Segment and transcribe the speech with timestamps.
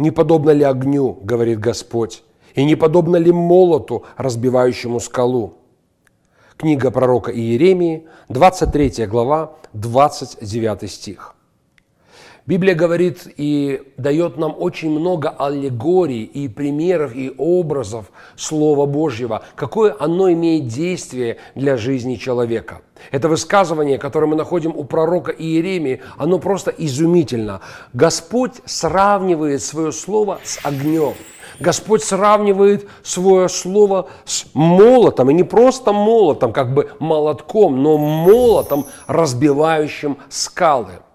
[0.00, 2.22] не подобно ли огню, говорит Господь,
[2.54, 5.54] и не подобно ли молоту, разбивающему скалу?
[6.56, 11.34] Книга пророка Иеремии, 23 глава, 29 стих.
[12.50, 19.94] Библия говорит и дает нам очень много аллегорий и примеров и образов Слова Божьего, какое
[19.96, 22.80] оно имеет действие для жизни человека.
[23.12, 27.60] Это высказывание, которое мы находим у пророка Иеремии, оно просто изумительно.
[27.92, 31.14] Господь сравнивает свое слово с огнем.
[31.60, 38.86] Господь сравнивает свое слово с молотом, и не просто молотом, как бы молотком, но молотом,
[39.06, 40.94] разбивающим скалы–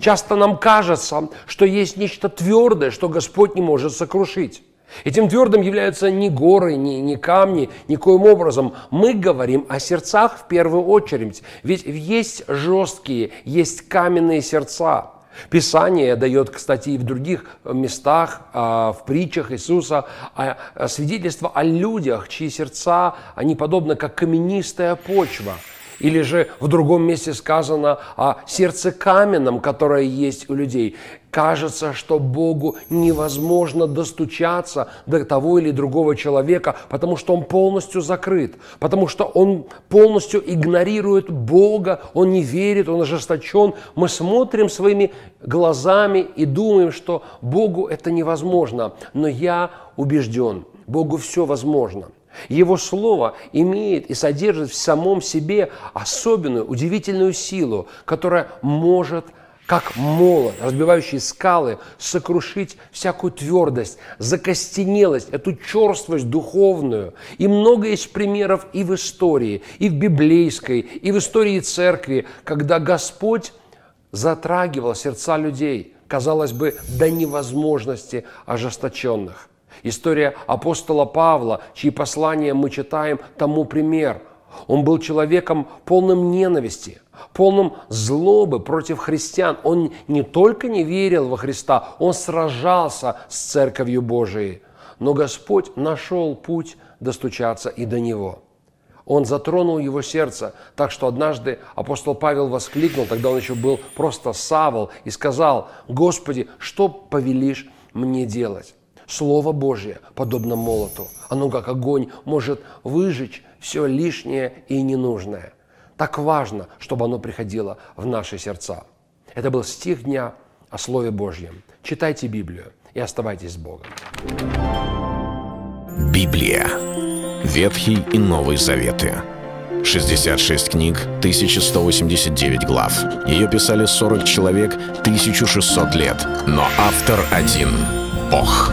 [0.00, 4.62] Часто нам кажется, что есть нечто твердое, что Господь не может сокрушить.
[5.04, 8.74] Этим твердым являются не горы, не, не камни, никоим образом.
[8.90, 11.42] Мы говорим о сердцах в первую очередь.
[11.62, 15.12] Ведь есть жесткие, есть каменные сердца.
[15.48, 20.56] Писание дает, кстати, и в других местах, а, в притчах Иисуса, а,
[20.88, 25.54] свидетельство о людях, чьи сердца, они подобны как каменистая почва–
[26.00, 30.96] или же в другом месте сказано о сердце каменном, которое есть у людей.
[31.30, 38.56] Кажется, что Богу невозможно достучаться до того или другого человека, потому что он полностью закрыт,
[38.80, 43.74] потому что он полностью игнорирует Бога, он не верит, он ожесточен.
[43.94, 48.94] Мы смотрим своими глазами и думаем, что Богу это невозможно.
[49.14, 52.06] Но я убежден, Богу все возможно–
[52.48, 59.26] его слово имеет и содержит в самом себе особенную, удивительную силу, которая может
[59.70, 67.14] как молот, разбивающий скалы, сокрушить всякую твердость, закостенелость, эту черствость духовную.
[67.38, 72.80] И много есть примеров и в истории, и в библейской, и в истории церкви, когда
[72.80, 73.52] Господь
[74.10, 79.48] затрагивал сердца людей, казалось бы, до невозможности ожесточенных.
[79.82, 84.22] История апостола Павла, чьи послания мы читаем, тому пример.
[84.66, 87.00] Он был человеком полным ненависти,
[87.32, 89.58] полным злобы против христиан.
[89.62, 94.62] Он не только не верил во Христа, он сражался с Церковью Божией.
[94.98, 98.42] Но Господь нашел путь достучаться и до него.
[99.06, 104.32] Он затронул его сердце, так что однажды апостол Павел воскликнул, тогда он еще был просто
[104.32, 108.74] Савол, и сказал, «Господи, что повелишь мне делать?»
[109.10, 115.52] Слово Божье, подобно молоту, оно как огонь может выжечь все лишнее и ненужное.
[115.96, 118.84] Так важно, чтобы оно приходило в наши сердца.
[119.34, 120.34] Это был стих дня
[120.70, 121.62] о Слове Божьем.
[121.82, 123.86] Читайте Библию и оставайтесь с Богом.
[126.12, 126.68] Библия.
[127.42, 129.14] Ветхий и Новый Заветы.
[129.82, 132.92] 66 книг, 1189 глав.
[133.26, 136.24] Ее писали 40 человек, 1600 лет.
[136.46, 137.70] Но автор один–
[138.30, 138.72] Бог.